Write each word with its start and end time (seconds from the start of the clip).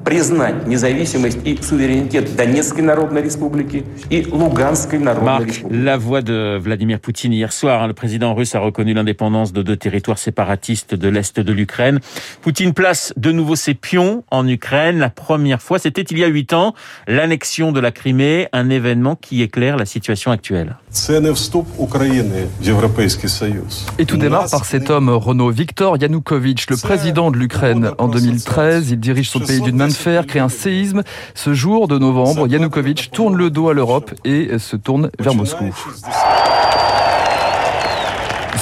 признать 0.06 0.66
независимость 0.68 1.38
и 1.44 1.56
суверенитет 1.60 2.36
Донецкой 2.36 2.84
Народной 2.84 3.22
Республики 3.22 3.84
и 4.08 4.24
Луганской 4.30 5.00
Народной 5.00 5.32
Marc, 5.32 5.46
Республики. 5.46 5.82
la 5.84 5.96
voix 5.96 6.22
de 6.22 6.58
Vladimir 6.62 7.00
Poutine 7.00 7.32
hier 7.32 7.52
soir. 7.52 7.82
hein, 7.82 7.88
Le 7.88 7.92
président 7.92 8.32
russe 8.34 8.54
a 8.54 8.60
reconnu 8.60 8.94
l'indépendance 8.94 9.52
de 9.52 9.62
deux 9.62 9.76
territoires 9.76 10.18
séparatistes 10.18 10.94
de 10.94 11.08
l'Est 11.08 11.40
de 11.40 11.52
l'Ukraine. 11.52 11.98
Poutine 12.42 12.72
place 12.72 13.12
de 13.16 13.32
nouveau 13.32 13.56
ses 13.56 13.74
pions 13.74 14.22
en 14.30 14.46
Ukraine. 14.46 14.98
La 14.98 15.10
première 15.10 15.60
fois, 15.60 15.80
c'était 15.80 16.02
il 16.02 16.18
y 16.18 16.24
a 16.24 16.28
huit 16.28 16.52
ans, 16.52 16.74
l'annexion 17.08 17.72
de 17.72 17.80
la 17.80 17.90
Crimée, 17.90 18.46
un 18.52 18.70
événement 18.70 19.16
qui 19.16 19.42
éclaire 19.42 19.76
la 19.76 19.86
situation 19.86 20.30
actuelle. 20.30 20.76
Це 20.90 21.20
не 21.20 21.30
вступ 21.30 21.66
України 21.76 22.44
в 22.60 22.66
Європейський 22.66 23.28
Союз. 23.30 23.86
Et 23.98 24.06
tout 24.06 24.16
démarre 24.18 24.48
par 24.50 24.64
cet 24.64 24.88
homme, 24.90 25.10
Renaud 25.10 25.50
Viktor 25.50 25.96
Yanukovych, 25.98 26.70
le 26.70 26.76
président 26.76 27.30
de 27.32 27.36
l'Ukraine. 27.38 27.90
En 27.98 28.08
2013, 28.08 28.92
il 28.92 29.00
dirige 29.00 29.28
son 29.30 29.40
pays 29.40 29.60
d'une 29.60 29.76
main 29.76 29.88
de 29.88 29.92
fer, 30.01 30.25
crée 30.25 30.39
un 30.39 30.49
séisme. 30.49 31.03
Ce 31.35 31.53
jour 31.53 31.87
de 31.87 31.97
novembre, 31.97 32.47
Yanukovych 32.47 33.11
tourne 33.11 33.35
le 33.35 33.49
dos 33.49 33.69
à 33.69 33.73
l'Europe 33.73 34.11
et 34.25 34.57
se 34.57 34.75
tourne 34.75 35.11
vers 35.19 35.35
Moscou. 35.35 35.73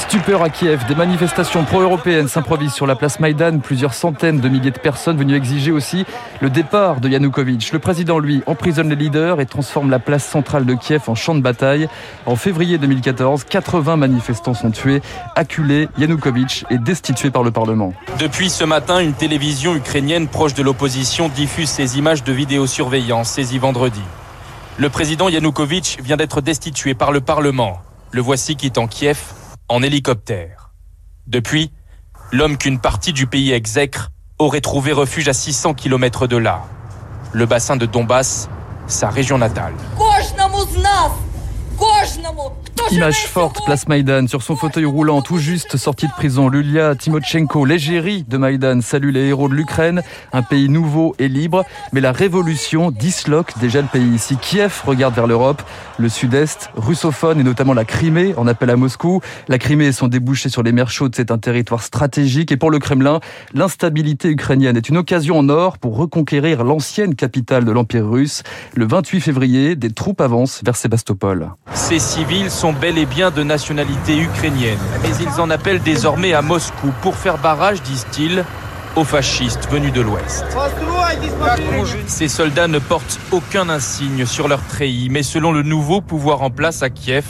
Stupeur 0.09 0.41
à 0.41 0.49
Kiev, 0.49 0.87
des 0.87 0.95
manifestations 0.95 1.63
pro-européennes 1.65 2.27
s'improvisent 2.27 2.73
sur 2.73 2.87
la 2.87 2.95
place 2.95 3.19
Maïdan. 3.19 3.59
Plusieurs 3.59 3.93
centaines 3.93 4.39
de 4.39 4.49
milliers 4.49 4.71
de 4.71 4.79
personnes 4.79 5.17
venues 5.17 5.35
exiger 5.35 5.69
aussi 5.69 6.03
le 6.41 6.49
départ 6.49 6.99
de 6.99 7.07
Yanukovych. 7.07 7.71
Le 7.71 7.77
président, 7.77 8.17
lui, 8.17 8.41
emprisonne 8.47 8.89
les 8.89 8.95
leaders 8.95 9.39
et 9.39 9.45
transforme 9.45 9.91
la 9.91 9.99
place 9.99 10.25
centrale 10.25 10.65
de 10.65 10.73
Kiev 10.73 11.03
en 11.09 11.13
champ 11.13 11.35
de 11.35 11.41
bataille. 11.41 11.87
En 12.25 12.35
février 12.35 12.79
2014, 12.79 13.43
80 13.43 13.97
manifestants 13.97 14.55
sont 14.55 14.71
tués. 14.71 15.03
Acculé, 15.35 15.89
Yanukovych 15.99 16.65
est 16.71 16.79
destitué 16.79 17.29
par 17.29 17.43
le 17.43 17.51
Parlement. 17.51 17.93
Depuis 18.17 18.49
ce 18.49 18.63
matin, 18.63 18.97
une 19.01 19.13
télévision 19.13 19.75
ukrainienne 19.75 20.27
proche 20.27 20.55
de 20.55 20.63
l'opposition 20.63 21.29
diffuse 21.29 21.69
ces 21.69 21.99
images 21.99 22.23
de 22.23 22.33
vidéosurveillance 22.33 23.29
saisies 23.29 23.59
vendredi. 23.59 24.01
Le 24.79 24.89
président 24.89 25.29
Yanukovych 25.29 25.99
vient 26.01 26.17
d'être 26.17 26.41
destitué 26.41 26.95
par 26.95 27.11
le 27.11 27.21
Parlement. 27.21 27.77
Le 28.09 28.21
voici 28.21 28.55
quittant 28.55 28.87
Kiev 28.87 29.19
en 29.69 29.83
hélicoptère. 29.83 30.71
Depuis, 31.27 31.71
l'homme 32.31 32.57
qu'une 32.57 32.79
partie 32.79 33.13
du 33.13 33.27
pays 33.27 33.51
exècre 33.51 34.09
aurait 34.39 34.61
trouvé 34.61 34.91
refuge 34.91 35.27
à 35.27 35.33
600 35.33 35.75
km 35.75 36.27
de 36.27 36.37
là. 36.37 36.63
Le 37.31 37.45
bassin 37.45 37.77
de 37.77 37.85
Donbass, 37.85 38.49
sa 38.87 39.09
région 39.09 39.37
natale. 39.37 39.73
Image 42.91 43.27
forte, 43.27 43.63
place 43.65 43.87
Maïdan, 43.87 44.27
sur 44.27 44.41
son 44.41 44.55
fauteuil 44.55 44.85
roulant, 44.85 45.21
tout 45.21 45.37
juste 45.37 45.77
sorti 45.77 46.07
de 46.07 46.11
prison, 46.11 46.49
Lulia 46.49 46.95
Timochenko, 46.95 47.63
l'égérie 47.63 48.23
de 48.27 48.35
Maïdan, 48.37 48.81
salue 48.81 49.11
les 49.11 49.27
héros 49.27 49.47
de 49.47 49.53
l'Ukraine, 49.53 50.01
un 50.33 50.41
pays 50.41 50.69
nouveau 50.69 51.15
et 51.19 51.27
libre, 51.27 51.65
mais 51.93 52.01
la 52.01 52.11
révolution 52.11 52.89
disloque 52.89 53.53
déjà 53.59 53.81
le 53.81 53.87
pays. 53.87 54.17
Si 54.17 54.37
Kiev 54.37 54.81
regarde 54.85 55.13
vers 55.13 55.27
l'Europe, 55.27 55.61
le 55.99 56.09
sud-est, 56.09 56.71
russophone 56.75 57.39
et 57.39 57.43
notamment 57.43 57.73
la 57.73 57.85
Crimée, 57.85 58.33
en 58.37 58.47
appel 58.47 58.71
à 58.71 58.75
Moscou, 58.75 59.21
la 59.47 59.59
Crimée 59.59 59.87
et 59.87 59.91
son 59.91 60.07
débouché 60.07 60.49
sur 60.49 60.63
les 60.63 60.71
mers 60.71 60.89
chaudes, 60.89 61.13
c'est 61.15 61.29
un 61.29 61.37
territoire 61.37 61.83
stratégique, 61.83 62.51
et 62.51 62.57
pour 62.57 62.71
le 62.71 62.79
Kremlin, 62.79 63.19
l'instabilité 63.53 64.29
ukrainienne 64.29 64.77
est 64.77 64.89
une 64.89 64.97
occasion 64.97 65.37
en 65.37 65.49
or 65.49 65.77
pour 65.77 65.95
reconquérir 65.95 66.63
l'ancienne 66.63 67.13
capitale 67.13 67.65
de 67.65 67.71
l'Empire 67.71 68.09
russe. 68.09 68.41
Le 68.73 68.87
28 68.87 69.21
février, 69.21 69.75
des 69.75 69.91
troupes 69.91 70.21
avancent 70.21 70.63
vers 70.63 70.75
Sébastopol 70.75 71.51
bel 72.73 72.97
et 72.97 73.05
bien 73.05 73.31
de 73.31 73.43
nationalité 73.43 74.17
ukrainienne, 74.17 74.79
mais 75.01 75.09
ils 75.21 75.41
en 75.41 75.49
appellent 75.49 75.81
désormais 75.81 76.33
à 76.33 76.41
Moscou 76.41 76.93
pour 77.01 77.15
faire 77.15 77.37
barrage, 77.37 77.81
disent-ils, 77.81 78.43
aux 78.95 79.03
fascistes 79.03 79.69
venus 79.69 79.93
de 79.93 80.01
l'Ouest. 80.01 80.45
Ces 82.07 82.27
soldats 82.27 82.67
ne 82.67 82.79
portent 82.79 83.19
aucun 83.31 83.69
insigne 83.69 84.25
sur 84.25 84.47
leur 84.47 84.65
treillis, 84.65 85.09
mais 85.09 85.23
selon 85.23 85.51
le 85.51 85.63
nouveau 85.63 86.01
pouvoir 86.01 86.41
en 86.41 86.49
place 86.49 86.83
à 86.83 86.89
Kiev, 86.89 87.25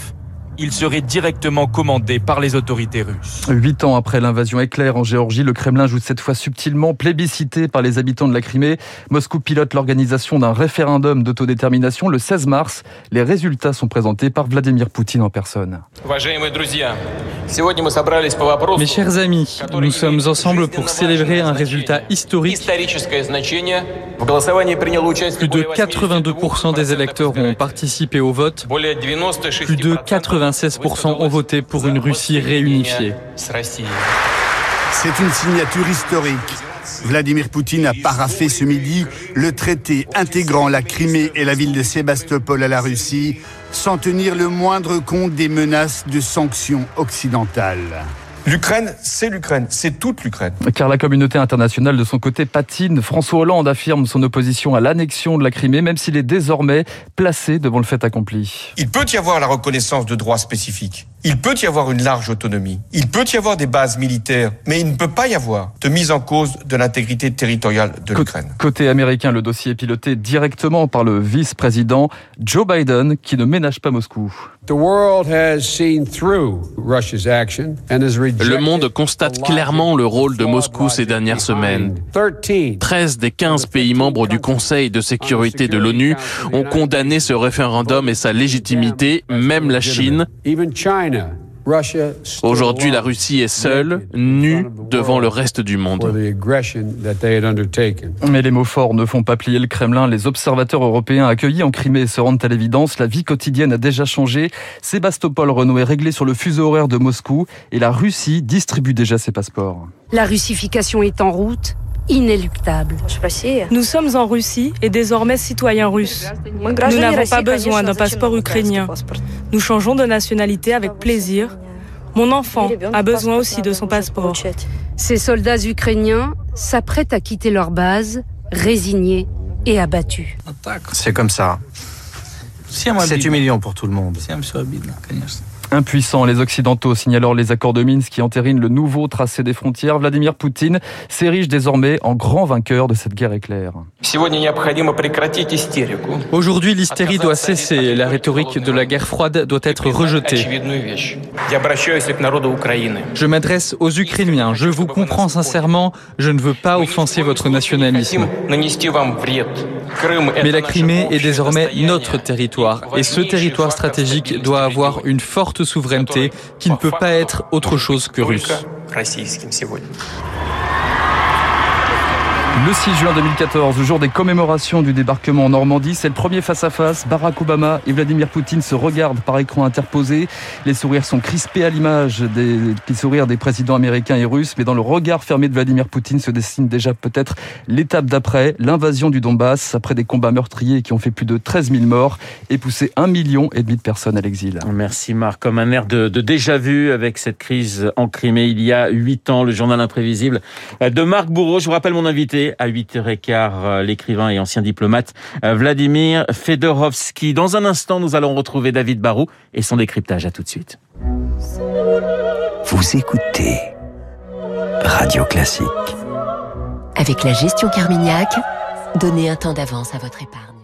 ils 0.60 0.74
seraient 0.74 1.02
directement 1.02 1.68
commandés 1.68 2.20
par 2.20 2.42
les 2.42 2.56
autorités 2.56 3.02
russes. 3.02 3.44
Huit 3.50 3.84
ans 3.84 3.96
après 3.96 4.20
l'invasion 4.20 4.60
éclair 4.60 4.98
en 4.98 5.04
Géorgie, 5.04 5.44
le 5.44 5.54
Kremlin 5.54 5.88
joue 5.88 6.00
cette 6.00 6.20
fois 6.20 6.36
subtilement 6.36 6.94
plébiscité 6.94 7.68
par 7.68 7.82
les 7.82 7.98
habitants 7.98 8.28
de 8.28 8.34
la 8.34 8.42
Crimée. 8.42 8.78
Moscou 9.10 9.40
pilote 9.40 9.74
l'organisation 9.74 10.38
d'un 10.38 10.52
référendum 10.52 11.24
d'autodétermination 11.24 12.10
le 12.10 12.20
16 12.20 12.48
mars. 12.48 12.84
Les 13.12 13.24
résultats 13.24 13.74
sont 13.74 13.88
présentés 13.88 14.30
par 14.30 14.48
Vladimir 14.48 14.90
Poutine 14.90 15.22
en 15.22 15.30
personne. 15.30 15.82
Mes 18.78 18.86
chers 18.86 19.18
amis, 19.18 19.62
nous 19.72 19.92
sommes 19.92 20.22
ensemble 20.28 20.68
pour 20.68 20.90
célébrer 20.90 21.40
un 21.40 21.54
résultat 21.54 22.02
historique. 22.10 22.60
Plus 22.60 22.68
de 25.48 25.64
82% 25.64 26.76
des 26.76 26.92
électeurs 26.92 27.32
ont 27.38 27.54
participé 27.54 28.20
au 28.20 28.34
vote. 28.34 28.68
Plus 28.68 29.78
de 29.78 29.96
96% 30.50 31.08
ont 31.20 31.28
voté 31.28 31.62
pour 31.62 31.88
une 31.88 32.00
Russie 32.00 32.40
réunifiée. 32.40 33.14
C'est 33.36 35.20
une 35.20 35.32
signature 35.32 35.88
historique. 35.88 36.38
Vladimir 37.06 37.50
Poutine 37.50 37.86
a 37.86 37.94
paraffé 37.94 38.50
ce 38.50 38.66
midi 38.66 39.06
le 39.36 39.52
traité 39.52 40.08
intégrant 40.16 40.68
la 40.70 40.82
Crimée 40.82 41.32
et 41.36 41.46
la 41.46 41.54
ville 41.54 41.72
de 41.72 41.84
Sébastopol 41.84 42.64
à 42.64 42.68
la 42.68 42.82
Russie, 42.82 43.38
sans 43.72 43.98
tenir 43.98 44.36
le 44.36 44.48
moindre 44.48 45.00
compte 45.00 45.36
des 45.36 45.50
menaces 45.50 46.06
de 46.08 46.20
sanctions 46.20 46.86
occidentales. 46.98 48.06
L'Ukraine, 48.50 48.96
c'est 49.04 49.30
l'Ukraine, 49.30 49.68
c'est 49.70 50.00
toute 50.00 50.24
l'Ukraine. 50.24 50.54
Car 50.74 50.90
la 50.90 50.98
communauté 50.98 51.38
internationale 51.38 51.96
de 51.96 52.04
son 52.04 52.18
côté 52.18 52.48
patine. 52.48 53.00
François 53.00 53.42
Hollande 53.42 53.68
affirme 53.68 54.08
son 54.08 54.24
opposition 54.24 54.74
à 54.74 54.80
l'annexion 54.80 55.38
de 55.38 55.44
la 55.44 55.52
Crimée, 55.52 55.84
même 55.84 55.98
s'il 55.98 56.18
est 56.18 56.24
désormais 56.24 56.84
placé 57.16 57.60
devant 57.60 57.78
le 57.78 57.84
fait 57.84 58.04
accompli. 58.04 58.74
Il 58.76 58.90
peut 58.90 59.06
y 59.14 59.18
avoir 59.18 59.40
la 59.40 59.46
reconnaissance 59.46 60.08
de 60.08 60.16
droits 60.16 60.40
spécifiques. 60.40 61.08
Il 61.26 61.38
peut 61.38 61.56
y 61.62 61.66
avoir 61.66 61.92
une 61.92 62.02
large 62.02 62.30
autonomie. 62.30 62.80
Il 62.94 63.08
peut 63.08 63.26
y 63.34 63.36
avoir 63.36 63.58
des 63.58 63.68
bases 63.68 63.98
militaires, 63.98 64.52
mais 64.68 64.80
il 64.80 64.92
ne 64.92 64.96
peut 64.96 65.10
pas 65.10 65.28
y 65.28 65.36
avoir 65.36 65.74
de 65.82 65.90
mise 65.90 66.12
en 66.12 66.22
cause 66.22 66.54
de 66.66 66.78
l'intégrité 66.78 67.32
territoriale 67.32 67.92
de 68.06 68.14
l'Ukraine. 68.14 68.54
Côté 68.58 68.88
américain, 68.88 69.32
le 69.32 69.42
dossier 69.42 69.74
est 69.74 69.76
piloté 69.76 70.16
directement 70.16 70.88
par 70.88 71.04
le 71.04 71.20
vice-président 71.20 72.10
Joe 72.40 72.66
Biden, 72.66 73.18
qui 73.18 73.36
ne 73.36 73.44
ménage 73.44 73.82
pas 73.82 73.92
Moscou. 73.92 74.34
Le 74.68 74.76
monde 78.60 78.90
constate 78.90 79.42
clairement 79.42 79.96
le 79.96 80.06
rôle 80.06 80.38
de 80.38 80.46
Moscou 80.46 80.90
ces 80.90 81.06
dernières 81.06 81.42
semaines. 81.42 81.96
13 82.80 83.18
des 83.18 83.32
15 83.32 83.66
pays 83.66 83.94
membres 83.94 84.28
du 84.28 84.40
Conseil 84.40 84.90
de 84.90 85.02
sécurité 85.02 85.68
de 85.68 85.78
l'ONU 85.78 86.16
ont 86.54 86.64
condamné 86.64 87.20
ce 87.20 87.34
référendum 87.34 88.08
et 88.08 88.16
sa 88.16 88.32
légitimité, 88.32 89.26
même 89.30 89.70
la 89.70 89.82
Chine. 89.82 90.26
Aujourd'hui, 92.42 92.90
la 92.90 93.02
Russie 93.02 93.42
est 93.42 93.48
seule, 93.48 94.08
nue 94.14 94.66
devant 94.90 95.20
le 95.20 95.28
reste 95.28 95.62
du 95.62 95.78
monde. 95.78 96.12
Mais 98.28 98.42
les 98.42 98.52
mots 98.52 98.64
forts 98.64 98.94
ne 98.94 99.06
font 99.06 99.24
pas 99.24 99.38
plier 99.38 99.60
le 99.60 99.68
Kremlin. 99.68 100.08
Les 100.08 100.26
observateurs 100.26 100.84
européens 100.84 101.28
accueillis 101.28 101.64
en 101.64 101.72
Crimée 101.72 102.08
se 102.08 102.22
rendent 102.22 102.44
à 102.44 102.48
l'évidence. 102.48 102.98
La 102.98 103.08
vie 103.08 103.24
quotidienne 103.24 103.74
a 103.74 103.78
déjà 103.78 104.06
changé. 104.06 104.50
Sébastopol 104.82 105.52
Renault 105.52 105.78
est 105.78 105.84
réglé 105.84 106.12
sur 106.12 106.26
le 106.26 106.34
fuseau 106.34 106.68
horaire 106.68 106.88
de 106.88 106.98
Moscou 106.98 107.46
et 107.72 107.80
la 107.80 107.92
Russie 107.92 108.42
distribue 108.42 108.94
déjà 108.94 109.18
ses 109.18 109.32
passeports. 109.32 109.88
La 110.12 110.26
russification 110.26 111.04
est 111.04 111.22
en 111.22 111.32
route 111.32 111.76
inéluctable. 112.10 112.96
Nous 113.72 113.84
sommes 113.84 114.16
en 114.16 114.28
Russie 114.28 114.74
et 114.82 114.90
désormais 114.90 115.38
citoyens 115.38 115.88
russes. 115.88 116.28
Nous 116.62 116.72
n'avons 117.00 117.26
pas 117.26 117.42
besoin 117.42 117.84
d'un 117.84 117.96
passeport 117.96 118.36
ukrainien. 118.36 118.88
Nous 119.52 119.60
changeons 119.60 119.96
de 119.96 120.06
nationalité 120.06 120.74
avec 120.74 120.94
plaisir. 120.94 121.58
Mon 122.16 122.32
enfant 122.32 122.70
a 122.92 123.04
besoin 123.04 123.38
aussi 123.38 123.62
de 123.62 123.72
son 123.72 123.88
passeport. 123.88 124.34
Ces 124.98 125.18
soldats 125.18 125.64
ukrainiens 125.64 126.34
s'apprêtent 126.56 127.14
à 127.14 127.22
quitter 127.22 127.52
leur 127.52 127.72
base, 127.72 128.24
résignés 128.52 129.28
et 129.66 129.80
abattus. 129.80 130.28
C'est 130.92 131.14
comme 131.14 131.30
ça. 131.30 131.60
C'est 132.70 133.24
humiliant 133.26 133.60
pour 133.60 133.74
tout 133.74 133.88
le 133.88 133.94
monde. 133.94 134.18
Impuissants, 135.72 136.26
les 136.26 136.40
Occidentaux 136.40 136.96
signent 136.96 137.16
alors 137.16 137.36
les 137.36 137.52
accords 137.52 137.74
de 137.74 137.84
Minsk 137.84 138.10
qui 138.12 138.24
entérinent 138.24 138.60
le 138.60 138.70
nouveau 138.70 139.08
tracé 139.08 139.44
des 139.44 139.54
frontières. 139.54 140.00
Vladimir 140.00 140.34
Poutine 140.34 140.80
s'érige 141.10 141.48
désormais 141.48 142.00
en 142.02 142.16
grand 142.16 142.46
vainqueur 142.46 142.88
de 142.88 142.96
cette 142.96 143.14
guerre 143.14 143.34
éclair. 143.34 143.74
Aujourd'hui, 146.32 146.74
l'hystérie 146.74 147.20
doit 147.20 147.36
cesser. 147.36 147.94
La 147.94 148.08
rhétorique 148.08 148.58
de 148.58 148.72
la 148.72 148.86
guerre 148.88 149.08
froide 149.08 149.46
doit 149.46 149.60
être 149.62 149.90
rejetée. 149.92 150.48
Je 153.14 153.26
m'adresse 153.28 153.76
aux 153.80 153.92
Ukrainiens. 153.92 154.56
Je 154.56 154.70
vous 154.70 154.88
comprends 154.88 155.30
sincèrement. 155.30 155.94
Je 156.18 156.32
ne 156.32 156.42
veux 156.42 156.56
pas 156.56 156.80
offenser 156.80 157.22
votre 157.22 157.50
nationalisme. 157.50 158.28
Mais 160.44 160.52
la 160.52 160.62
Crimée 160.62 161.08
est 161.12 161.20
désormais 161.20 161.70
notre 161.76 162.18
territoire 162.18 162.82
et 162.96 163.04
ce 163.04 163.22
territoire 163.22 163.72
stratégique 163.72 164.42
doit 164.42 164.64
avoir 164.64 165.06
une 165.06 165.20
forte 165.20 165.59
souveraineté 165.64 166.32
qui 166.60 166.70
ne 166.70 166.76
peut 166.76 166.92
pas 166.92 167.14
être 167.14 167.44
autre 167.52 167.78
chose 167.78 168.08
que 168.08 168.22
russe. 168.22 168.52
Le 172.68 172.74
6 172.74 172.94
juin 172.96 173.14
2014, 173.14 173.78
le 173.78 173.84
jour 173.84 174.00
des 174.00 174.10
commémorations 174.10 174.82
du 174.82 174.92
débarquement 174.92 175.46
en 175.46 175.50
Normandie, 175.50 175.96
c'est 175.96 176.08
le 176.08 176.14
premier 176.14 176.42
face-à-face. 176.42 177.08
Barack 177.08 177.42
Obama 177.42 177.80
et 177.88 177.94
Vladimir 177.94 178.28
Poutine 178.28 178.62
se 178.62 178.76
regardent 178.76 179.22
par 179.22 179.40
écran 179.40 179.64
interposé. 179.64 180.28
Les 180.66 180.74
sourires 180.74 181.06
sont 181.06 181.20
crispés 181.20 181.64
à 181.64 181.70
l'image 181.70 182.20
des 182.22 182.76
sourires 182.94 183.28
des 183.28 183.38
présidents 183.38 183.76
américains 183.76 184.18
et 184.18 184.26
russes, 184.26 184.56
mais 184.58 184.66
dans 184.66 184.74
le 184.74 184.82
regard 184.82 185.24
fermé 185.24 185.48
de 185.48 185.54
Vladimir 185.54 185.88
Poutine 185.88 186.20
se 186.20 186.32
dessine 186.32 186.68
déjà 186.68 186.94
peut-être 186.94 187.36
l'étape 187.68 188.06
d'après, 188.06 188.56
l'invasion 188.60 189.10
du 189.10 189.22
Donbass, 189.22 189.74
après 189.74 189.96
des 189.96 190.04
combats 190.04 190.32
meurtriers 190.32 190.82
qui 190.82 190.94
ont 190.94 191.00
fait 191.00 191.12
plus 191.12 191.26
de 191.26 191.38
13 191.38 191.72
000 191.72 191.86
morts 191.86 192.20
et 192.50 192.58
poussé 192.58 192.92
un 192.98 193.08
million 193.08 193.50
et 193.54 193.64
demi 193.64 193.78
de 193.78 193.82
personnes 193.82 194.18
à 194.18 194.22
l'exil. 194.22 194.60
Merci 194.72 195.14
Marc. 195.14 195.42
Comme 195.42 195.60
un 195.60 195.72
air 195.72 195.86
de, 195.86 196.10
de 196.10 196.22
déjà-vu 196.22 196.92
avec 196.92 197.20
cette 197.20 197.38
crise 197.38 197.92
en 197.96 198.08
Crimée 198.08 198.48
il 198.48 198.60
y 198.62 198.74
a 198.74 198.90
huit 198.90 199.30
ans, 199.30 199.44
le 199.44 199.52
journal 199.52 199.80
imprévisible 199.80 200.42
de 200.82 201.02
Marc 201.04 201.30
Bourreau. 201.30 201.60
Je 201.60 201.66
vous 201.66 201.72
rappelle 201.72 201.94
mon 201.94 202.06
invité 202.06 202.49
à 202.58 202.68
8h15 202.68 203.52
euh, 203.54 203.84
l'écrivain 203.84 204.30
et 204.30 204.40
ancien 204.40 204.62
diplomate 204.62 205.14
euh, 205.44 205.54
Vladimir 205.54 206.26
Fedorovski. 206.32 207.34
Dans 207.34 207.56
un 207.56 207.66
instant, 207.66 208.00
nous 208.00 208.16
allons 208.16 208.36
retrouver 208.36 208.72
David 208.72 209.00
Barou 209.00 209.28
et 209.54 209.62
son 209.62 209.78
décryptage. 209.78 210.26
À 210.26 210.32
tout 210.32 210.44
de 210.44 210.50
suite. 210.50 210.80
Vous 212.66 212.98
écoutez 212.98 213.58
Radio 214.84 215.26
Classique. 215.26 215.66
Avec 216.96 217.24
la 217.24 217.34
gestion 217.34 217.70
Carmignac, 217.70 218.30
donnez 219.00 219.30
un 219.30 219.36
temps 219.36 219.54
d'avance 219.54 219.96
à 219.96 219.98
votre 219.98 220.22
épargne. 220.22 220.59